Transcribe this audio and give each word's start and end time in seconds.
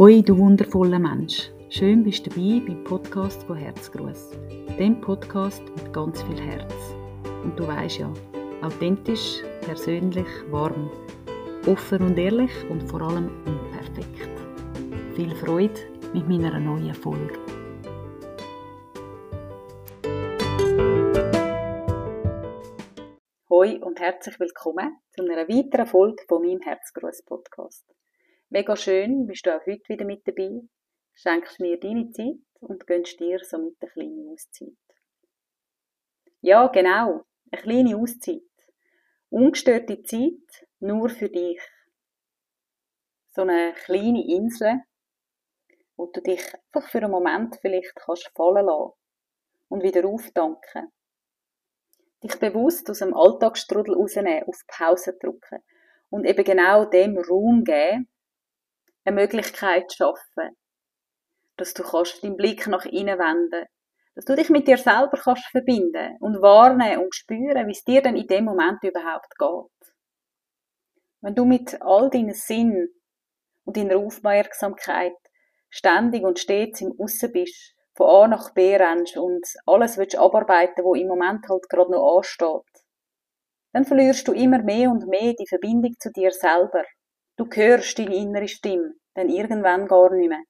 Hoi, 0.00 0.22
du 0.22 0.38
wundervoller 0.38 0.98
Mensch. 0.98 1.50
Schön 1.68 2.02
bist 2.02 2.24
du 2.24 2.30
dabei 2.30 2.62
beim 2.66 2.84
Podcast 2.84 3.42
von 3.42 3.58
Herzgruß. 3.58 4.30
Dem 4.78 4.98
Podcast 4.98 5.62
mit 5.76 5.92
ganz 5.92 6.22
viel 6.22 6.40
Herz. 6.40 6.72
Und 7.44 7.54
du 7.58 7.66
weißt 7.66 7.98
ja, 7.98 8.10
authentisch, 8.62 9.42
persönlich, 9.60 10.26
warm, 10.50 10.90
offen 11.66 12.00
und 12.00 12.16
ehrlich 12.16 12.50
und 12.70 12.82
vor 12.88 13.02
allem 13.02 13.28
unperfekt. 13.44 14.30
Viel 15.16 15.36
Freude 15.36 15.78
mit 16.14 16.26
meiner 16.26 16.58
neuen 16.58 16.94
Folge. 16.94 17.38
Hoi 23.50 23.78
und 23.82 24.00
herzlich 24.00 24.40
willkommen 24.40 24.96
zu 25.10 25.24
einer 25.24 25.46
weiteren 25.46 25.86
Folge 25.86 26.24
von 26.26 26.40
meinem 26.40 26.62
Herzgruß 26.62 27.22
Podcast. 27.26 27.84
Mega 28.52 28.74
schön, 28.74 29.28
bist 29.28 29.46
du 29.46 29.54
auch 29.54 29.64
heute 29.64 29.88
wieder 29.88 30.04
mit 30.04 30.26
dabei, 30.26 30.50
schenkst 31.14 31.60
mir 31.60 31.78
deine 31.78 32.10
Zeit 32.10 32.40
und 32.58 32.84
gönnst 32.84 33.20
dir 33.20 33.38
somit 33.44 33.76
eine 33.80 33.90
kleine 33.92 34.32
Auszeit. 34.32 34.74
Ja, 36.40 36.66
genau, 36.66 37.22
eine 37.52 37.62
kleine 37.62 37.96
Auszeit. 37.96 38.42
Ungestörte 39.28 40.02
Zeit 40.02 40.66
nur 40.80 41.08
für 41.10 41.28
dich. 41.28 41.62
So 43.36 43.42
eine 43.42 43.72
kleine 43.84 44.26
Insel, 44.26 44.80
wo 45.94 46.06
du 46.06 46.20
dich 46.20 46.42
einfach 46.52 46.90
für 46.90 46.98
einen 46.98 47.12
Moment 47.12 47.56
vielleicht 47.60 47.94
kannst 47.94 48.32
fallen 48.34 48.66
lassen 48.66 48.94
und 49.68 49.84
wieder 49.84 50.04
auftanken. 50.08 50.90
Dich 52.24 52.36
bewusst 52.40 52.90
aus 52.90 52.98
dem 52.98 53.14
Alltagsstrudel 53.14 53.94
rausnehmen, 53.94 54.42
auf 54.48 54.60
Pause 54.66 55.16
drücken 55.16 55.62
und 56.08 56.24
eben 56.24 56.42
genau 56.42 56.84
dem 56.86 57.16
Raum 57.16 57.62
geben, 57.62 58.09
eine 59.04 59.16
Möglichkeit 59.16 59.92
schaffen, 59.92 60.56
dass 61.56 61.74
du 61.74 61.82
kannst 61.82 62.22
deinen 62.22 62.36
Blick 62.36 62.66
nach 62.66 62.84
innen 62.84 63.18
wenden, 63.18 63.66
dass 64.14 64.24
du 64.24 64.34
dich 64.34 64.50
mit 64.50 64.66
dir 64.66 64.78
selber 64.78 65.16
kannst 65.16 65.46
verbinden 65.50 66.16
und 66.20 66.42
wahrnehmen 66.42 67.04
und 67.04 67.14
spüren, 67.14 67.66
wie 67.66 67.72
es 67.72 67.84
dir 67.84 68.02
denn 68.02 68.16
in 68.16 68.26
dem 68.26 68.44
Moment 68.44 68.82
überhaupt 68.82 69.38
geht. 69.38 69.92
Wenn 71.22 71.34
du 71.34 71.44
mit 71.44 71.80
all 71.82 72.10
deinen 72.10 72.34
Sinn 72.34 72.88
und 73.64 73.76
deiner 73.76 73.98
Aufmerksamkeit 73.98 75.16
ständig 75.68 76.24
und 76.24 76.38
stets 76.38 76.80
im 76.80 76.94
Aussen 76.98 77.32
bist, 77.32 77.74
von 77.94 78.08
A 78.08 78.28
nach 78.28 78.54
B 78.54 78.76
rennst 78.76 79.16
und 79.16 79.44
alles 79.66 79.98
willst 79.98 80.16
abarbeiten, 80.16 80.84
wo 80.84 80.94
im 80.94 81.08
Moment 81.08 81.46
halt 81.48 81.68
gerade 81.68 81.90
noch 81.90 82.16
ansteht, 82.16 82.84
dann 83.72 83.84
verlierst 83.84 84.26
du 84.26 84.32
immer 84.32 84.62
mehr 84.62 84.90
und 84.90 85.06
mehr 85.06 85.34
die 85.34 85.46
Verbindung 85.46 85.94
zu 85.98 86.10
dir 86.10 86.30
selber. 86.32 86.84
Du 87.40 87.46
hörst 87.50 87.98
deine 87.98 88.14
innere 88.14 88.48
Stimme, 88.48 88.96
dann 89.14 89.30
irgendwann 89.30 89.88
gar 89.88 90.12
nicht 90.12 90.28
mehr. 90.28 90.42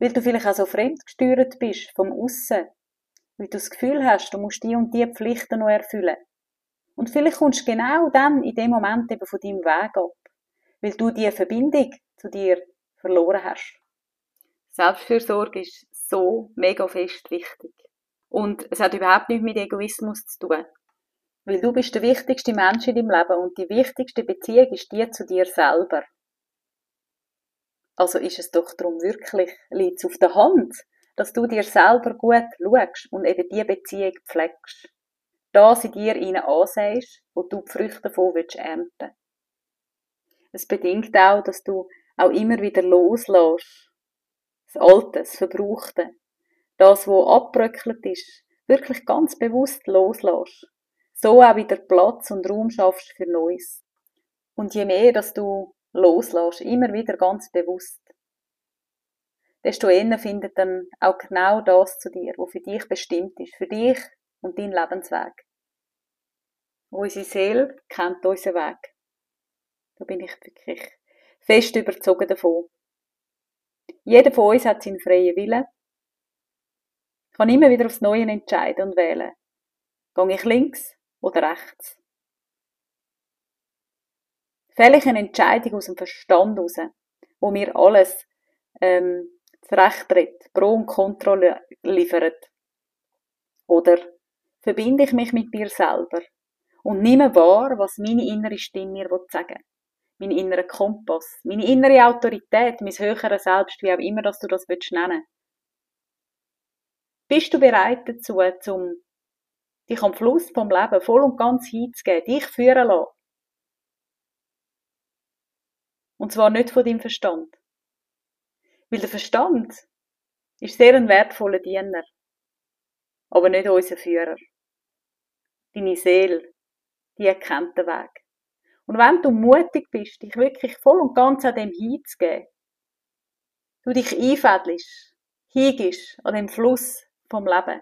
Weil 0.00 0.12
du 0.12 0.20
vielleicht 0.22 0.44
auch 0.44 0.54
so 0.54 0.66
fremdgesteuert 0.66 1.60
bist, 1.60 1.92
vom 1.94 2.10
Aussen. 2.10 2.66
Weil 3.36 3.46
du 3.46 3.58
das 3.58 3.70
Gefühl 3.70 4.04
hast, 4.04 4.34
du 4.34 4.38
musst 4.38 4.64
die 4.64 4.74
und 4.74 4.92
die 4.92 5.06
Pflichten 5.06 5.60
noch 5.60 5.68
erfüllen. 5.68 6.16
Und 6.96 7.10
vielleicht 7.10 7.36
kommst 7.36 7.60
du 7.60 7.70
genau 7.70 8.10
dann 8.10 8.42
in 8.42 8.56
dem 8.56 8.70
Moment 8.70 9.08
eben 9.12 9.24
von 9.24 9.38
deinem 9.40 9.58
Weg 9.60 9.96
ab. 9.96 10.16
Weil 10.80 10.94
du 10.94 11.12
die 11.12 11.30
Verbindung 11.30 11.92
zu 12.16 12.28
dir 12.28 12.60
verloren 12.96 13.44
hast. 13.44 13.78
Selbstfürsorge 14.72 15.60
ist 15.60 15.86
so 15.92 16.50
mega 16.56 16.88
fest 16.88 17.30
wichtig. 17.30 17.72
Und 18.28 18.66
es 18.72 18.80
hat 18.80 18.94
überhaupt 18.94 19.28
nichts 19.28 19.44
mit 19.44 19.56
Egoismus 19.56 20.26
zu 20.26 20.48
tun. 20.48 20.64
Weil 21.44 21.60
du 21.60 21.72
bist 21.72 21.94
der 21.94 22.02
wichtigste 22.02 22.54
Mensch 22.54 22.88
in 22.88 22.94
deinem 22.94 23.10
Leben 23.10 23.38
und 23.38 23.58
die 23.58 23.68
wichtigste 23.68 24.24
Beziehung 24.24 24.72
ist 24.72 24.90
die 24.92 25.10
zu 25.10 25.26
dir 25.26 25.44
selber. 25.44 26.04
Also 27.96 28.18
ist 28.18 28.38
es 28.38 28.50
doch 28.50 28.74
darum 28.76 29.00
wirklich, 29.02 29.50
liegt 29.70 30.04
auf 30.04 30.16
der 30.18 30.34
Hand, 30.34 30.74
dass 31.16 31.32
du 31.32 31.46
dir 31.46 31.62
selber 31.62 32.14
gut 32.14 32.44
schaust 32.58 33.08
und 33.12 33.24
eben 33.24 33.48
diese 33.48 33.64
Beziehung 33.64 34.14
pflegst. 34.26 34.88
Das 35.52 35.84
in 35.84 35.92
dir 35.92 36.16
ihnen 36.16 36.42
ansehst, 36.42 37.22
wo 37.34 37.42
du 37.44 37.62
die 37.62 37.70
Früchte 37.70 38.00
davon 38.02 38.34
willst 38.34 38.56
ernten. 38.56 39.14
Es 40.50 40.66
bedingt 40.66 41.16
auch, 41.16 41.42
dass 41.42 41.62
du 41.62 41.88
auch 42.16 42.30
immer 42.30 42.60
wieder 42.60 42.82
loslässt. 42.82 43.90
Das 44.72 44.82
Alte, 44.82 45.20
das 45.20 45.36
Verbrauchte. 45.36 46.10
Das, 46.78 47.06
wo 47.06 47.28
abbröckelt 47.28 48.04
ist, 48.04 48.44
wirklich 48.66 49.04
ganz 49.06 49.38
bewusst 49.38 49.86
loslässt. 49.86 50.66
So 51.14 51.40
auch 51.42 51.56
wieder 51.56 51.76
Platz 51.76 52.30
und 52.30 52.48
Raum 52.48 52.70
schaffst 52.70 53.12
für 53.12 53.26
Neues. 53.26 53.82
Und 54.54 54.74
je 54.74 54.84
mehr, 54.84 55.12
dass 55.12 55.32
du 55.32 55.74
loslässt, 55.92 56.60
immer 56.60 56.92
wieder 56.92 57.16
ganz 57.16 57.50
bewusst, 57.50 58.00
desto 59.62 59.88
eher 59.88 60.18
findet 60.18 60.58
dann 60.58 60.88
auch 61.00 61.16
genau 61.18 61.60
das 61.60 61.98
zu 61.98 62.10
dir, 62.10 62.34
was 62.36 62.50
für 62.50 62.60
dich 62.60 62.86
bestimmt 62.88 63.38
ist, 63.40 63.54
für 63.56 63.66
dich 63.66 63.98
und 64.40 64.58
dein 64.58 64.72
Lebensweg. 64.72 65.32
Unsere 66.90 67.24
Seele 67.24 67.76
kennt 67.88 68.24
unseren 68.26 68.54
Weg. 68.54 68.94
Da 69.96 70.04
bin 70.04 70.20
ich 70.20 70.32
wirklich 70.44 70.98
fest 71.40 71.76
überzogen 71.76 72.28
davon. 72.28 72.68
Jeder 74.04 74.32
von 74.32 74.54
uns 74.54 74.64
hat 74.64 74.82
seinen 74.82 75.00
freien 75.00 75.34
Willen, 75.36 75.64
kann 77.32 77.48
immer 77.48 77.70
wieder 77.70 77.86
aufs 77.86 78.00
Neue 78.00 78.22
entscheiden 78.22 78.88
und 78.90 78.96
wählen. 78.96 79.32
Gehe 80.14 80.34
ich 80.34 80.44
links 80.44 80.93
oder 81.24 81.50
rechts? 81.50 81.96
Fälle 84.76 84.98
ich 84.98 85.06
eine 85.06 85.20
Entscheidung 85.20 85.74
aus 85.74 85.86
dem 85.86 85.96
Verstand 85.96 86.58
heraus, 86.58 86.76
wo 87.40 87.50
mir 87.50 87.74
alles 87.74 88.26
ähm, 88.80 89.28
zurechttritt, 89.62 90.52
Pro 90.52 90.74
und 90.74 90.86
Contra 90.86 91.60
liefert? 91.82 92.50
Oder 93.66 93.96
verbinde 94.60 95.04
ich 95.04 95.12
mich 95.12 95.32
mit 95.32 95.52
mir 95.54 95.68
selber 95.68 96.20
und 96.82 97.00
nehme 97.00 97.34
wahr, 97.34 97.78
was 97.78 97.96
meine 97.98 98.26
innere 98.26 98.58
Stimme 98.58 98.92
mir 98.92 99.08
sagen 99.30 99.48
will? 99.48 99.64
Mein 100.18 100.30
innerer 100.30 100.64
Kompass, 100.64 101.40
meine 101.42 101.66
innere 101.66 102.04
Autorität, 102.04 102.80
mein 102.80 102.92
höheres 102.92 103.44
Selbst, 103.44 103.82
wie 103.82 103.92
auch 103.92 103.98
immer 103.98 104.22
dass 104.22 104.38
du 104.38 104.46
das 104.46 104.68
willst 104.68 104.92
nennen 104.92 105.24
Bist 107.28 107.52
du 107.52 107.58
bereit 107.58 108.08
dazu, 108.08 108.40
zum 108.60 109.03
dich 109.88 110.02
am 110.02 110.14
Fluss 110.14 110.50
vom 110.50 110.70
Leben 110.70 111.00
voll 111.00 111.22
und 111.22 111.36
ganz 111.36 111.68
hinzugeben, 111.68 112.24
dich 112.24 112.46
führen 112.46 112.88
lassen? 112.88 113.10
Und 116.16 116.32
zwar 116.32 116.50
nicht 116.50 116.70
von 116.70 116.84
deinem 116.84 117.00
Verstand. 117.00 117.54
Weil 118.90 119.00
der 119.00 119.08
Verstand 119.08 119.74
ist 120.60 120.78
sehr 120.78 120.94
ein 120.94 121.08
wertvoller 121.08 121.58
Diener. 121.58 122.04
Aber 123.30 123.48
nicht 123.48 123.68
unser 123.68 123.96
Führer. 123.96 124.36
Deine 125.74 125.96
Seele, 125.96 126.54
die 127.18 127.26
erkennt 127.26 127.76
den 127.76 127.86
Weg. 127.86 128.10
Und 128.86 128.98
wenn 128.98 129.22
du 129.22 129.30
mutig 129.30 129.90
bist, 129.90 130.22
dich 130.22 130.36
wirklich 130.36 130.76
voll 130.78 131.00
und 131.00 131.14
ganz 131.14 131.44
an 131.44 131.54
dem 131.54 131.70
hinzugeben, 131.70 132.46
du 133.82 133.92
dich 133.92 134.16
einfädelst, 134.16 135.14
hingibst 135.48 136.18
an 136.24 136.34
dem 136.34 136.48
Fluss 136.48 137.02
vom 137.28 137.46
Leben, 137.46 137.80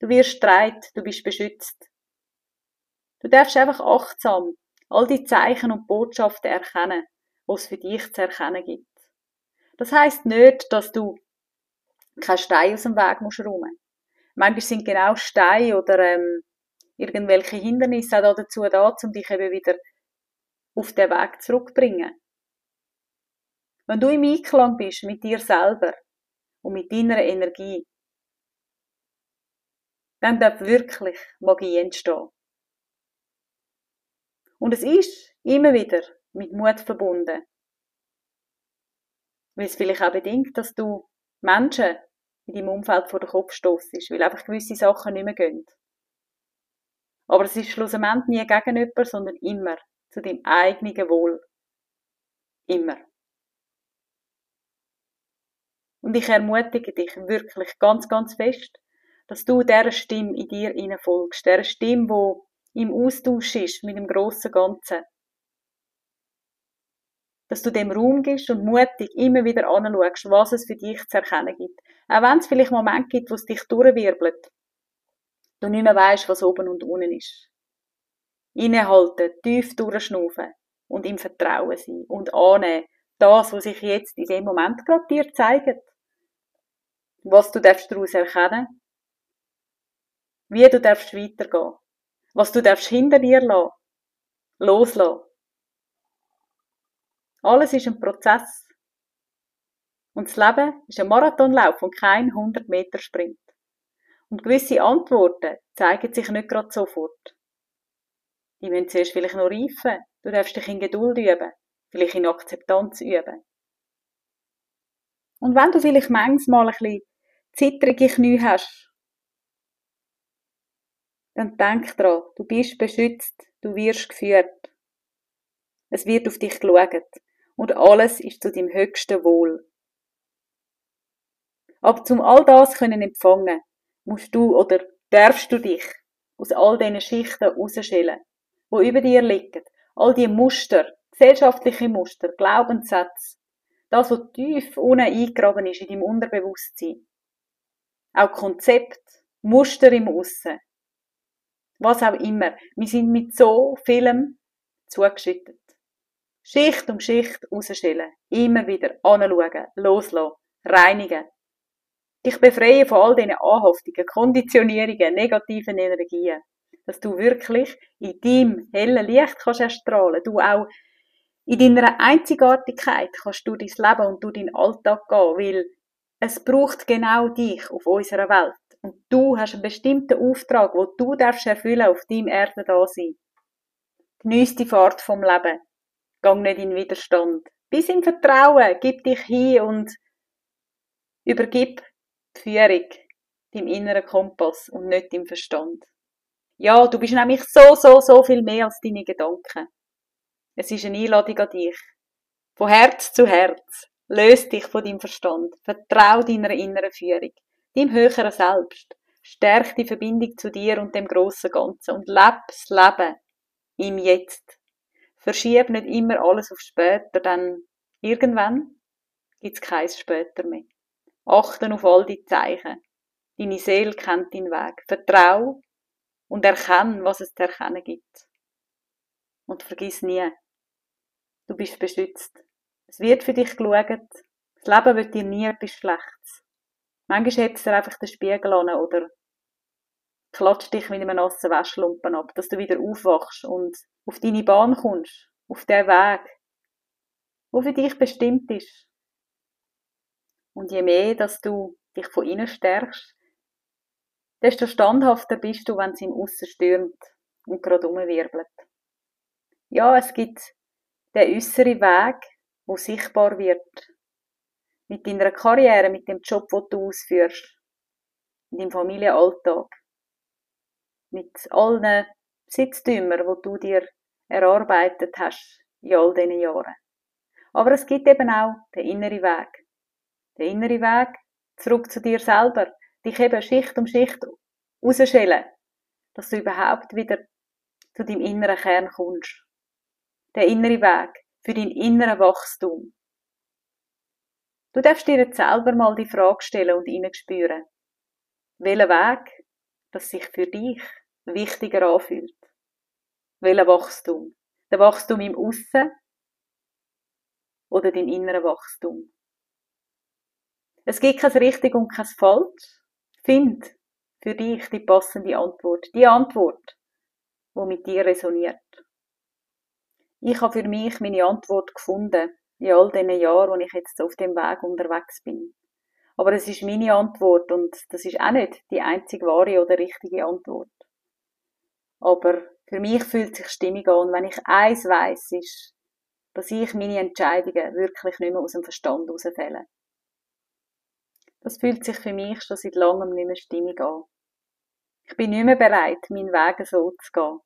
du 0.00 0.08
wirst 0.08 0.30
streit, 0.30 0.90
du 0.94 1.02
bist 1.02 1.24
beschützt. 1.24 1.88
Du 3.20 3.28
darfst 3.28 3.56
einfach 3.56 3.80
achtsam 3.80 4.54
all 4.88 5.06
die 5.06 5.24
Zeichen 5.24 5.72
und 5.72 5.86
Botschaften 5.86 6.50
erkennen 6.50 7.04
was 7.46 7.62
es 7.62 7.66
für 7.68 7.78
dich 7.78 8.12
zu 8.12 8.22
erkennen 8.22 8.64
gibt. 8.64 8.86
Das 9.76 9.92
heißt 9.92 10.26
nicht, 10.26 10.66
dass 10.72 10.92
du 10.92 11.16
keinen 12.20 12.38
Stein 12.38 12.74
aus 12.74 12.84
dem 12.84 12.96
Weg 12.96 13.20
musst 13.20 13.40
räumen. 13.40 13.78
Manchmal 14.34 14.60
sind 14.60 14.84
genau 14.84 15.14
Steine 15.16 15.76
oder 15.76 15.98
ähm, 15.98 16.42
irgendwelche 16.96 17.56
Hindernisse 17.56 18.18
auch 18.18 18.34
dazu 18.34 18.62
da, 18.70 18.94
um 19.02 19.12
dich 19.12 19.28
eben 19.30 19.50
wieder 19.50 19.76
auf 20.74 20.92
den 20.92 21.10
Weg 21.10 21.42
zurückzubringen. 21.42 22.20
Wenn 23.86 24.00
du 24.00 24.08
im 24.08 24.24
Einklang 24.24 24.76
bist 24.76 25.04
mit 25.04 25.22
dir 25.22 25.38
selber 25.38 25.92
und 26.62 26.72
mit 26.72 26.90
deiner 26.90 27.22
Energie, 27.22 27.86
dann 30.24 30.40
darf 30.40 30.58
wirklich 30.60 31.18
Magie 31.38 31.76
entstehen. 31.76 32.30
Und 34.58 34.72
es 34.72 34.82
ist 34.82 35.34
immer 35.42 35.74
wieder 35.74 36.00
mit 36.32 36.50
Mut 36.50 36.80
verbunden. 36.80 37.44
Weil 39.54 39.66
es 39.66 39.76
vielleicht 39.76 40.02
auch 40.02 40.12
bedingt, 40.12 40.56
dass 40.56 40.72
du 40.74 41.06
Menschen 41.42 41.98
in 42.46 42.54
deinem 42.54 42.70
Umfeld 42.70 43.10
vor 43.10 43.20
den 43.20 43.28
Kopf 43.28 43.52
stossest, 43.52 44.10
weil 44.10 44.22
einfach 44.22 44.46
gewisse 44.46 44.74
Sachen 44.74 45.12
nicht 45.12 45.24
mehr 45.24 45.34
gehen. 45.34 45.66
Aber 47.28 47.44
es 47.44 47.56
ist 47.56 47.68
schlussendlich 47.68 48.26
nie 48.26 48.46
gegen 48.46 48.76
jemanden, 48.78 49.04
sondern 49.04 49.36
immer 49.42 49.76
zu 50.10 50.22
deinem 50.22 50.40
eigenen 50.44 51.08
Wohl. 51.10 51.38
Immer. 52.66 52.96
Und 56.00 56.16
ich 56.16 56.30
ermutige 56.30 56.94
dich 56.94 57.14
wirklich 57.14 57.78
ganz, 57.78 58.08
ganz 58.08 58.36
fest, 58.36 58.78
dass 59.26 59.44
du 59.44 59.62
dieser 59.62 59.92
Stimme 59.92 60.36
in 60.36 60.48
dir 60.48 60.98
folgst, 60.98 61.46
dieser 61.46 61.64
Stimme, 61.64 62.08
wo 62.08 62.46
im 62.74 62.92
Austausch 62.92 63.56
ist 63.56 63.84
mit 63.84 63.96
dem 63.96 64.06
grossen 64.06 64.52
Ganzen. 64.52 65.04
dass 67.48 67.62
du 67.62 67.70
dem 67.70 67.92
Raum 67.92 68.22
gibst 68.22 68.50
und 68.50 68.64
mutig 68.64 69.10
immer 69.14 69.44
wieder 69.44 69.68
anschaust, 69.68 70.30
was 70.30 70.52
es 70.52 70.66
für 70.66 70.76
dich 70.76 71.06
zu 71.08 71.18
erkennen 71.18 71.56
gibt. 71.56 71.78
Auch 72.08 72.22
wenn 72.22 72.38
es 72.38 72.46
vielleicht 72.46 72.70
Momente 72.70 73.08
gibt, 73.08 73.30
wo 73.30 73.34
es 73.34 73.44
dich 73.44 73.62
durchwirbelt. 73.68 74.50
Du 75.60 75.68
nicht 75.68 75.84
mehr 75.84 75.94
weißt, 75.94 76.28
was 76.28 76.42
oben 76.42 76.68
und 76.68 76.82
unten 76.82 77.12
ist. 77.12 77.48
Innehalten, 78.54 79.30
tief 79.42 79.76
durchschnaufen 79.76 80.52
und 80.88 81.06
im 81.06 81.18
Vertrauen 81.18 81.76
sein 81.76 82.04
und 82.08 82.32
annehmen, 82.34 82.86
das, 83.18 83.52
was 83.52 83.64
sich 83.64 83.80
jetzt 83.82 84.18
in 84.18 84.26
dem 84.26 84.44
Moment 84.44 84.84
gerade 84.84 85.06
dir 85.08 85.32
zeigt. 85.32 85.80
Was 87.22 87.52
du 87.52 87.60
darfst 87.60 87.90
daraus 87.90 88.14
erkennen. 88.14 88.80
Wie 90.48 90.68
du 90.68 90.80
darfst 90.80 91.14
weitergehen. 91.14 91.74
Was 92.32 92.52
du 92.52 92.62
darfst 92.62 92.88
hinter 92.88 93.18
dir 93.18 93.40
lassen. 93.40 93.70
Loslassen. 94.58 95.20
Alles 97.42 97.72
ist 97.72 97.86
ein 97.86 98.00
Prozess. 98.00 98.66
Und 100.14 100.28
das 100.28 100.36
Leben 100.36 100.82
ist 100.86 101.00
ein 101.00 101.08
Marathonlauf 101.08 101.82
und 101.82 101.96
kein 101.96 102.30
100 102.30 102.68
Meter 102.68 102.98
Sprint. 102.98 103.38
Und 104.28 104.42
gewisse 104.42 104.80
Antworten 104.80 105.56
zeigen 105.74 106.12
sich 106.12 106.28
nicht 106.30 106.48
gerade 106.48 106.70
sofort. 106.70 107.36
Die 108.60 108.70
müssen 108.70 108.88
zuerst 108.88 109.12
vielleicht 109.12 109.34
noch 109.34 109.50
reifen. 109.50 110.02
Du 110.22 110.30
darfst 110.30 110.56
dich 110.56 110.68
in 110.68 110.80
Geduld 110.80 111.18
üben, 111.18 111.52
vielleicht 111.90 112.14
in 112.14 112.26
Akzeptanz 112.26 113.02
üben. 113.02 113.44
Und 115.40 115.54
wenn 115.54 115.72
du 115.72 115.80
vielleicht 115.80 116.08
manchmal 116.08 116.68
ein 116.68 116.74
bisschen 116.78 117.02
zittrige 117.52 118.08
Knie 118.08 118.40
hast, 118.40 118.90
dann 121.34 121.56
denk 121.56 121.96
dran, 121.96 122.22
du 122.36 122.44
bist 122.44 122.78
beschützt, 122.78 123.46
du 123.60 123.74
wirst 123.74 124.08
geführt. 124.08 124.70
Es 125.90 126.06
wird 126.06 126.26
auf 126.28 126.38
dich 126.38 126.60
geschaut 126.60 127.04
und 127.56 127.76
alles 127.76 128.20
ist 128.20 128.42
zu 128.42 128.50
deinem 128.50 128.72
höchsten 128.72 129.22
Wohl. 129.24 129.68
Aber 131.80 132.02
zum 132.04 132.20
all 132.20 132.44
das 132.44 132.74
können 132.74 133.02
empfangen, 133.02 133.60
musst 134.04 134.34
du 134.34 134.56
oder 134.56 134.80
darfst 135.10 135.52
du 135.52 135.58
dich 135.58 135.84
aus 136.36 136.52
all 136.52 136.78
diesen 136.78 137.00
Schichten 137.00 137.44
rausschälen, 137.44 138.20
wo 138.70 138.80
über 138.80 139.00
dir 139.00 139.22
liegen. 139.22 139.62
All 139.94 140.14
die 140.14 140.26
Muster, 140.26 140.96
gesellschaftliche 141.12 141.88
Muster, 141.88 142.30
Glaubenssätze, 142.32 143.36
das, 143.90 144.10
was 144.10 144.32
tief 144.32 144.76
unten 144.76 145.00
eingegraben 145.00 145.66
ist 145.66 145.82
in 145.82 145.88
deinem 145.88 146.02
Unterbewusstsein. 146.02 147.06
Auch 148.12 148.32
Konzept, 148.32 149.02
Muster 149.42 149.92
im 149.92 150.08
Aussen. 150.08 150.58
Was 151.84 152.02
auch 152.02 152.14
immer. 152.14 152.56
Wir 152.76 152.88
sind 152.88 153.12
mit 153.12 153.36
so 153.36 153.76
vielem 153.84 154.38
zugeschüttet. 154.86 155.60
Schicht 156.42 156.88
um 156.88 156.98
Schicht 156.98 157.40
rausschälen. 157.52 158.10
Immer 158.30 158.66
wieder 158.66 158.92
anschauen, 159.02 159.66
loslassen, 159.76 160.32
reinigen. 160.64 161.24
Dich 162.24 162.40
befreien 162.40 162.86
von 162.86 163.02
all 163.02 163.14
diesen 163.16 163.32
Anhaftungen, 163.32 164.06
Konditionierungen, 164.06 165.14
negativen 165.14 165.76
Energien. 165.76 166.40
Dass 166.86 167.00
du 167.00 167.18
wirklich 167.18 167.76
in 167.98 168.18
deinem 168.18 168.66
hellen 168.72 169.04
Licht 169.04 169.36
kannst 169.38 169.60
erstrahlen. 169.60 170.22
Du 170.24 170.38
auch 170.38 170.66
in 171.44 171.58
deiner 171.58 172.00
Einzigartigkeit 172.00 173.10
kannst 173.22 173.46
du 173.46 173.56
dein 173.56 173.68
Leben 173.68 174.06
und 174.06 174.24
du 174.24 174.30
deinen 174.30 174.54
Alltag 174.54 175.06
gehen, 175.06 175.36
weil 175.36 175.66
es 176.18 176.42
braucht 176.42 176.86
genau 176.86 177.28
dich 177.28 177.70
auf 177.70 177.86
unserer 177.86 178.30
Welt. 178.30 178.54
Und 178.84 179.02
du 179.08 179.38
hast 179.38 179.54
einen 179.54 179.62
bestimmten 179.62 180.20
Auftrag, 180.20 180.74
wo 180.74 180.84
du 180.84 181.14
darfst 181.14 181.46
erfüllen 181.46 181.88
auf 181.88 182.04
deinem 182.06 182.28
Erde 182.28 182.64
da 182.66 182.86
sein. 182.86 183.16
Genieß 184.18 184.56
die 184.56 184.66
Fahrt 184.66 185.00
vom 185.00 185.22
Leben. 185.22 185.58
Gang 186.20 186.42
nicht 186.42 186.58
in 186.58 186.74
Widerstand. 186.74 187.48
Bis 187.70 187.88
im 187.88 188.02
Vertrauen. 188.02 188.76
Gib 188.82 189.02
dich 189.02 189.20
hin 189.20 189.62
und 189.62 189.90
übergib 191.24 191.80
die 192.36 192.40
Führung 192.40 192.84
deinem 193.52 193.68
inneren 193.68 194.04
Kompass 194.04 194.68
und 194.68 194.88
nicht 194.88 195.10
dem 195.14 195.24
Verstand. 195.24 195.82
Ja, 196.58 196.86
du 196.86 196.98
bist 196.98 197.14
nämlich 197.14 197.42
so, 197.44 197.74
so, 197.76 198.00
so 198.00 198.22
viel 198.22 198.42
mehr 198.42 198.66
als 198.66 198.80
deine 198.82 199.02
Gedanken. 199.02 199.68
Es 200.56 200.70
ist 200.70 200.84
eine 200.84 200.98
Einladung 200.98 201.38
an 201.38 201.48
dich. 201.48 201.78
Von 202.54 202.68
Herz 202.68 203.14
zu 203.14 203.26
Herz. 203.26 203.88
Löst 204.08 204.52
dich 204.52 204.66
von 204.66 204.84
deinem 204.84 205.00
Verstand. 205.00 205.54
Vertrau 205.62 206.20
deiner 206.20 206.50
inneren 206.50 206.92
Führung. 206.92 207.32
Deinem 207.74 207.92
höheren 207.92 208.30
Selbst. 208.30 208.96
Stärk 209.22 209.74
die 209.76 209.86
Verbindung 209.86 210.36
zu 210.36 210.50
dir 210.50 210.80
und 210.80 210.94
dem 210.94 211.08
grossen 211.08 211.50
Ganzen 211.50 211.94
und 211.94 212.08
leb 212.08 212.34
das 212.46 212.68
Leben 212.68 213.16
im 213.78 213.98
Jetzt. 213.98 214.58
Verschieb 215.16 215.70
nicht 215.70 215.86
immer 215.86 216.20
alles 216.20 216.52
auf 216.52 216.60
später, 216.60 217.20
denn 217.20 217.66
irgendwann 218.00 218.78
gibt's 219.40 219.60
keins 219.60 219.98
später 219.98 220.44
mehr. 220.44 220.64
Achten 221.24 221.72
auf 221.72 221.84
all 221.84 222.04
die 222.04 222.24
Zeichen. 222.26 222.82
Deine 223.38 223.58
Seele 223.58 223.94
kennt 223.94 224.32
deinen 224.34 224.50
Weg. 224.50 224.84
Vertrau 224.86 225.60
und 226.28 226.44
erkenn, 226.44 227.02
was 227.02 227.20
es 227.20 227.34
zu 227.34 227.42
erkennen 227.42 227.82
gibt. 227.82 228.28
Und 229.46 229.62
vergiss 229.62 230.02
nie, 230.02 230.30
du 231.48 231.56
bist 231.56 231.78
beschützt. 231.78 232.38
Es 232.86 233.00
wird 233.00 233.24
für 233.24 233.34
dich 233.34 233.56
geschaut. 233.56 233.88
Das 234.62 234.66
Leben 234.66 234.96
wird 234.96 235.14
dir 235.14 235.24
nie 235.24 235.46
etwas 235.46 235.72
Schlechtes. 235.72 236.43
Manchmal 237.06 237.46
hebt 237.46 237.58
es 237.58 237.64
dir 237.64 237.74
einfach 237.74 237.98
den 237.98 238.08
Spiegel 238.08 238.52
an 238.52 238.68
oder 238.70 239.08
klatscht 240.32 240.72
dich 240.72 240.90
mit 240.90 241.00
einem 241.00 241.16
nassen 241.16 241.50
Wäschlumpen 241.50 242.14
ab, 242.14 242.34
dass 242.34 242.48
du 242.48 242.58
wieder 242.58 242.78
aufwachst 242.80 243.44
und 243.44 243.76
auf 244.06 244.20
deine 244.20 244.42
Bahn 244.42 244.74
kommst, 244.74 245.30
auf 245.48 245.64
den 245.64 245.86
Weg, 245.86 246.20
wo 247.52 247.62
für 247.62 247.72
dich 247.72 247.98
bestimmt 247.98 248.50
ist. 248.50 248.88
Und 250.54 250.70
je 250.70 250.82
mehr, 250.82 251.14
dass 251.14 251.40
du 251.40 251.76
dich 251.96 252.08
von 252.08 252.26
innen 252.26 252.46
stärkst, 252.46 253.14
desto 254.42 254.66
standhafter 254.66 255.36
bist 255.36 255.68
du, 255.68 255.76
wenn 255.76 255.90
es 255.90 256.00
im 256.00 256.12
Aussen 256.12 256.46
stürmt 256.46 256.98
und 257.46 257.62
gerade 257.62 257.88
umwirbelt. 257.88 258.46
Ja, 259.70 259.96
es 259.96 260.12
gibt 260.14 260.40
den 261.14 261.36
äußeren 261.36 261.80
Weg, 261.80 262.16
wo 262.66 262.76
sichtbar 262.76 263.38
wird. 263.38 263.88
Mit 264.88 265.06
deiner 265.06 265.30
Karriere, 265.30 265.88
mit 265.88 266.06
dem 266.08 266.20
Job, 266.22 266.48
den 266.48 266.62
du 266.70 266.88
ausführst. 266.88 267.56
In 268.50 268.58
deinem 268.58 268.70
Familienalltag. 268.70 269.66
Mit 271.10 271.32
allen 271.50 272.06
Besitztümern, 272.46 273.26
wo 273.26 273.34
du 273.36 273.56
dir 273.56 273.86
erarbeitet 274.28 275.14
hast 275.18 275.60
in 275.80 275.94
all 275.94 276.14
diesen 276.14 276.40
Jahren. 276.40 276.74
Aber 277.52 277.72
es 277.72 277.86
gibt 277.86 278.08
eben 278.08 278.28
auch 278.30 278.54
den 278.74 278.86
inneren 278.86 279.22
Weg. 279.22 279.66
Den 280.38 280.62
inneren 280.62 280.80
Weg 280.80 281.16
zurück 281.56 281.90
zu 281.90 282.00
dir 282.00 282.18
selber. 282.18 282.72
Dich 283.04 283.18
eben 283.20 283.42
Schicht 283.42 283.78
um 283.78 283.86
Schicht 283.86 284.18
rausschälen. 284.82 285.44
Dass 286.14 286.30
du 286.30 286.38
überhaupt 286.38 286.94
wieder 286.94 287.18
zu 287.96 288.04
deinem 288.04 288.20
inneren 288.20 288.56
Kern 288.56 288.88
kommst. 288.88 289.44
Der 290.34 290.46
innere 290.46 290.80
Weg 290.80 291.24
für 291.44 291.54
dein 291.54 291.70
inneres 291.70 292.18
Wachstum. 292.18 292.92
Du 294.74 294.80
darfst 294.80 295.06
dir 295.06 295.16
jetzt 295.18 295.36
selber 295.36 295.72
mal 295.72 295.94
die 295.94 296.04
Frage 296.04 296.42
stellen 296.42 296.76
und 296.76 296.86
hineinspüren. 296.86 297.64
Welcher 298.58 298.88
Weg, 298.88 299.46
das 299.92 300.08
sich 300.08 300.26
für 300.26 300.48
dich 300.48 300.82
wichtiger 301.26 301.86
anfühlt? 301.94 302.36
Welcher 303.40 303.68
Wachstum? 303.68 304.34
Der 304.72 304.80
Wachstum 304.80 305.20
im 305.20 305.36
Aussen 305.36 305.92
oder 307.70 307.92
dein 307.92 308.08
innerer 308.08 308.42
Wachstum? 308.42 309.12
Es 310.84 310.98
gibt 310.98 311.20
kein 311.20 311.30
richtig 311.30 311.72
und 311.76 311.94
kein 311.94 312.06
falsch. 312.06 312.80
Find 313.24 313.76
für 314.24 314.34
dich 314.34 314.68
die 314.70 314.80
passende 314.80 315.38
Antwort. 315.38 315.86
Die 315.94 316.06
Antwort, 316.06 316.76
die 317.54 317.66
mit 317.66 317.86
dir 317.86 318.04
resoniert. 318.04 318.58
Ich 320.20 320.40
habe 320.40 320.52
für 320.52 320.68
mich 320.68 320.98
meine 320.98 321.24
Antwort 321.24 321.72
gefunden 321.72 322.36
in 322.58 322.72
all 322.72 322.90
diesen 322.90 323.10
Jahren, 323.10 323.50
wo 323.50 323.56
ich 323.56 323.72
jetzt 323.72 324.00
auf 324.00 324.14
dem 324.16 324.34
Weg 324.34 324.62
unterwegs 324.62 325.22
bin. 325.22 325.54
Aber 326.16 326.32
es 326.32 326.46
ist 326.46 326.62
meine 326.62 326.94
Antwort 326.94 327.50
und 327.50 327.74
das 327.90 328.04
ist 328.04 328.20
auch 328.20 328.30
nicht 328.30 328.62
die 328.70 328.80
einzig 328.80 329.22
wahre 329.22 329.60
oder 329.60 329.78
richtige 329.78 330.24
Antwort. 330.24 330.70
Aber 332.00 332.42
für 332.68 332.80
mich 332.80 333.02
fühlt 333.04 333.36
sich 333.36 333.48
stimmig 333.48 333.88
an, 333.88 334.12
wenn 334.12 334.24
ich 334.24 334.38
eins 334.44 334.84
weiss, 334.84 335.30
ist, 335.32 335.74
dass 336.34 336.50
ich 336.50 336.74
meine 336.74 336.98
Entscheidungen 336.98 337.74
wirklich 337.74 338.18
nicht 338.18 338.32
mehr 338.32 338.40
aus 338.40 338.52
dem 338.52 338.62
Verstand 338.62 339.06
herausfälle. 339.06 339.66
Das 341.40 341.58
fühlt 341.58 341.84
sich 341.84 341.98
für 341.98 342.12
mich 342.12 342.42
schon 342.42 342.56
seit 342.56 342.74
langem 342.74 343.10
nicht 343.10 343.26
mehr 343.26 343.36
stimmig 343.36 343.80
an. 343.80 344.04
Ich 345.06 345.16
bin 345.16 345.30
nicht 345.30 345.44
mehr 345.44 345.56
bereit, 345.56 345.98
meinen 346.08 346.32
Weg 346.32 346.66
so 346.66 346.92
zu 347.02 347.12
gehen. 347.12 347.40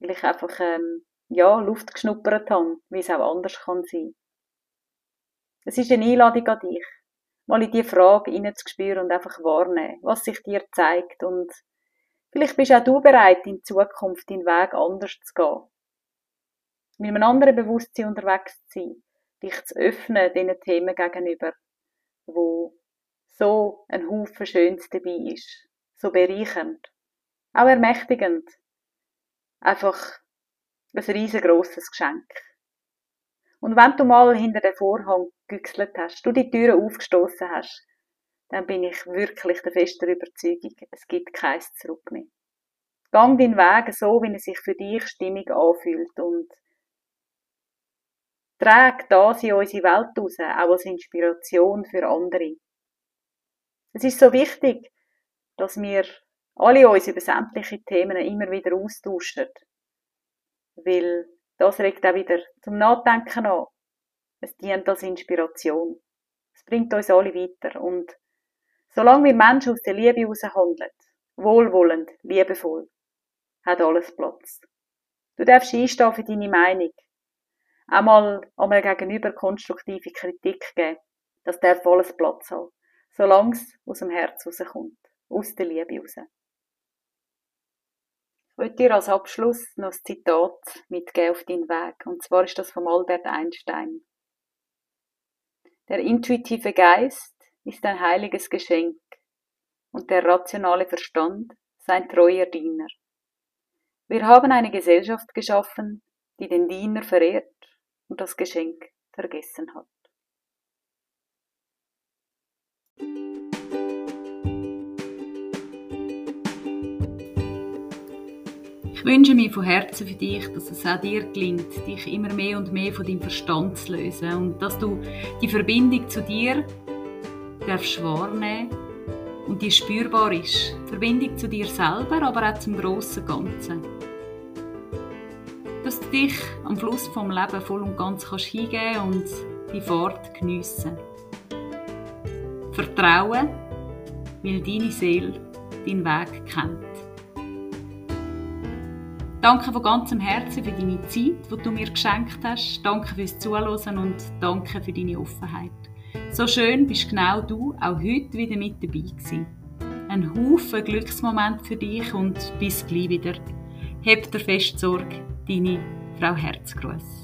Weil 0.00 0.10
ich 0.10 0.24
einfach 0.24 0.58
ähm, 0.60 1.04
ja, 1.34 1.60
Luft 1.60 1.92
geschnuppert 1.92 2.50
habe, 2.50 2.78
wie 2.90 2.98
es 2.98 3.10
auch 3.10 3.34
anders 3.34 3.58
kann 3.60 3.84
sein. 3.84 4.14
Es 5.64 5.78
ist 5.78 5.92
eine 5.92 6.04
Einladung 6.04 6.46
an 6.48 6.58
dich, 6.60 6.84
mal 7.46 7.62
in 7.62 7.70
diese 7.70 7.88
Frage 7.88 8.30
hineinzuspüren 8.30 9.04
und 9.04 9.12
einfach 9.12 9.38
wahrnehmen, 9.40 9.98
was 10.02 10.24
sich 10.24 10.42
dir 10.42 10.64
zeigt 10.72 11.22
und 11.22 11.52
vielleicht 12.32 12.56
bist 12.56 12.72
auch 12.72 12.82
du 12.84 13.00
bereit, 13.00 13.46
in 13.46 13.62
Zukunft 13.64 14.28
deinen 14.28 14.44
Weg 14.44 14.74
anders 14.74 15.18
zu 15.24 15.34
gehen. 15.34 15.62
mit 16.98 17.08
einem 17.10 17.22
anderen 17.22 17.56
Bewusstsein 17.56 18.06
unterwegs 18.06 18.64
zu 18.66 18.80
sein, 18.80 19.02
dich 19.42 19.64
zu 19.64 19.76
öffnen 19.76 20.32
diesen 20.34 20.60
Themen 20.60 20.94
gegenüber, 20.94 21.52
wo 22.26 22.76
so 23.26 23.84
ein 23.88 24.08
Haufen 24.08 24.46
Schönes 24.46 24.88
dabei 24.90 25.32
ist, 25.32 25.68
so 25.96 26.10
bereichernd, 26.10 26.92
auch 27.52 27.66
ermächtigend, 27.66 28.48
einfach 29.60 30.21
ein 30.94 31.04
riesengroßes 31.04 31.90
Geschenk. 31.90 32.26
Und 33.60 33.76
wenn 33.76 33.96
du 33.96 34.04
mal 34.04 34.36
hinter 34.36 34.60
den 34.60 34.74
Vorhang 34.74 35.30
gegüchselt 35.46 35.96
hast, 35.96 36.24
du 36.26 36.32
die 36.32 36.50
Türen 36.50 36.84
aufgestoßen 36.84 37.48
hast, 37.48 37.86
dann 38.48 38.66
bin 38.66 38.82
ich 38.82 39.06
wirklich 39.06 39.62
der 39.62 39.72
festen 39.72 40.08
Überzeugung, 40.08 40.74
es 40.90 41.06
gibt 41.06 41.32
keins 41.32 41.72
zurück 41.74 42.10
mehr. 42.10 42.24
Gang 43.10 43.38
deinen 43.38 43.56
Weg 43.56 43.94
so, 43.94 44.22
wie 44.22 44.32
er 44.32 44.38
sich 44.38 44.58
für 44.58 44.74
dich 44.74 45.06
stimmig 45.06 45.50
anfühlt 45.50 46.18
und 46.18 46.50
trag 48.58 49.08
das 49.08 49.42
in 49.42 49.54
unsere 49.54 49.82
Welt 49.82 50.18
raus, 50.18 50.36
auch 50.38 50.70
als 50.70 50.84
Inspiration 50.84 51.84
für 51.84 52.06
andere. 52.06 52.56
Es 53.92 54.04
ist 54.04 54.18
so 54.18 54.32
wichtig, 54.32 54.92
dass 55.56 55.80
wir 55.80 56.04
alle 56.54 56.88
uns 56.88 57.08
über 57.08 57.20
sämtliche 57.20 57.82
Themen 57.82 58.16
immer 58.16 58.50
wieder 58.50 58.74
austauschen, 58.74 59.48
weil 60.76 61.26
das 61.58 61.78
regt 61.78 62.04
auch 62.04 62.14
wieder 62.14 62.38
zum 62.62 62.78
Nachdenken 62.78 63.46
an. 63.46 63.66
Es 64.40 64.56
dient 64.56 64.88
als 64.88 65.02
Inspiration. 65.02 66.00
Es 66.54 66.64
bringt 66.64 66.92
uns 66.92 67.10
alle 67.10 67.34
weiter. 67.34 67.80
Und 67.80 68.12
solange 68.88 69.24
wir 69.24 69.34
Menschen 69.34 69.72
aus 69.72 69.82
der 69.82 69.94
Liebe 69.94 70.20
heraus 70.20 70.42
handeln, 70.42 70.90
wohlwollend, 71.36 72.10
liebevoll, 72.22 72.88
hat 73.64 73.80
alles 73.80 74.14
Platz. 74.14 74.60
Du 75.36 75.44
darfst 75.44 75.74
einstehen 75.74 76.12
für 76.12 76.24
deine 76.24 76.48
Meinung. 76.48 76.92
Einmal 77.86 78.40
einmal 78.56 78.82
gegenüber 78.82 79.32
konstruktive 79.32 80.10
Kritik 80.10 80.72
geben. 80.74 80.98
Das 81.44 81.60
darf 81.60 81.86
alles 81.86 82.16
Platz 82.16 82.50
haben. 82.50 82.70
Solange 83.10 83.52
es 83.52 83.74
aus 83.84 83.98
dem 84.00 84.10
Herz 84.10 84.46
rauskommt. 84.46 84.98
Aus 85.28 85.54
der 85.54 85.66
Liebe 85.66 86.00
raus. 86.00 86.16
Ich 88.52 88.58
möchte 88.58 88.76
dir 88.76 88.94
als 88.94 89.08
Abschluss 89.08 89.76
noch 89.76 89.92
ein 89.92 89.98
Zitat 90.04 90.84
mitgeben 90.88 91.30
auf 91.30 91.42
deinen 91.44 91.68
Weg. 91.68 92.06
Und 92.06 92.22
zwar 92.22 92.44
ist 92.44 92.58
das 92.58 92.70
von 92.70 92.86
Albert 92.86 93.24
Einstein. 93.24 94.02
Der 95.88 96.00
intuitive 96.00 96.72
Geist 96.74 97.34
ist 97.64 97.84
ein 97.84 97.98
heiliges 97.98 98.50
Geschenk 98.50 98.98
und 99.90 100.10
der 100.10 100.24
rationale 100.24 100.86
Verstand 100.86 101.54
sein 101.78 102.08
treuer 102.08 102.46
Diener. 102.46 102.86
Wir 104.08 104.26
haben 104.26 104.52
eine 104.52 104.70
Gesellschaft 104.70 105.32
geschaffen, 105.34 106.02
die 106.38 106.48
den 106.48 106.68
Diener 106.68 107.02
verehrt 107.02 107.54
und 108.08 108.20
das 108.20 108.36
Geschenk 108.36 108.84
vergessen 109.14 109.74
hat. 109.74 109.86
Ich 119.02 119.06
wünsche 119.06 119.34
mir 119.34 119.50
von 119.50 119.64
Herzen 119.64 120.06
für 120.06 120.14
dich, 120.14 120.46
dass 120.54 120.70
es 120.70 120.86
auch 120.86 121.00
dir 121.00 121.24
gelingt, 121.24 121.66
dich 121.88 122.06
immer 122.06 122.32
mehr 122.32 122.56
und 122.56 122.72
mehr 122.72 122.92
von 122.92 123.04
deinem 123.04 123.20
Verstand 123.20 123.76
zu 123.76 123.94
lösen 123.96 124.32
und 124.32 124.62
dass 124.62 124.78
du 124.78 124.96
die 125.40 125.48
Verbindung 125.48 126.08
zu 126.08 126.22
dir 126.22 126.64
darfst 127.66 128.00
wahrnehmen 128.00 128.70
und 129.48 129.60
die 129.60 129.72
spürbar 129.72 130.30
ist. 130.30 130.76
Die 130.84 130.90
Verbindung 130.90 131.36
zu 131.36 131.48
dir 131.48 131.66
selber, 131.66 132.22
aber 132.22 132.48
auch 132.48 132.58
zum 132.60 132.76
grossen 132.76 133.26
Ganzen. 133.26 133.82
Dass 135.82 135.98
du 135.98 136.06
dich 136.06 136.34
am 136.62 136.76
Fluss 136.76 137.08
vom 137.08 137.28
Leben 137.28 137.60
voll 137.60 137.82
und 137.82 137.96
ganz 137.96 138.24
kannst 138.24 138.44
hingeben 138.44 139.00
und 139.02 139.24
die 139.74 139.80
Fahrt 139.80 140.32
geniessen. 140.38 140.96
Vertrauen, 142.70 143.48
weil 144.44 144.60
deine 144.60 144.92
Seele 144.92 145.32
deinen 145.84 146.04
Weg 146.04 146.46
kennt. 146.46 146.91
Danke 149.42 149.72
von 149.72 149.82
ganzem 149.82 150.20
Herzen 150.20 150.62
für 150.62 150.70
deine 150.70 151.02
Zeit, 151.08 151.50
die 151.50 151.62
du 151.64 151.72
mir 151.72 151.90
geschenkt 151.90 152.38
hast. 152.44 152.80
Danke 152.84 153.12
fürs 153.12 153.36
Zuhören 153.40 153.98
und 153.98 154.14
danke 154.38 154.80
für 154.80 154.92
deine 154.92 155.18
Offenheit. 155.18 155.72
So 156.30 156.46
schön 156.46 156.86
bist 156.86 157.10
genau 157.10 157.42
du 157.42 157.74
auch 157.80 157.96
heute 157.96 158.32
wieder 158.34 158.56
mit 158.56 158.80
dabei 158.80 159.00
gewesen. 159.00 159.46
Ein 160.08 160.30
Haufen 160.32 160.84
Glücksmoment 160.84 161.66
für 161.66 161.74
dich 161.74 162.14
und 162.14 162.52
bis 162.60 162.86
gleich 162.86 163.08
wieder. 163.08 163.34
Habt 164.06 164.32
dir 164.32 164.38
fest 164.38 164.78
Sorge, 164.78 165.24
deine 165.48 165.80
Frau 166.20 166.36
Herzgruß. 166.36 167.21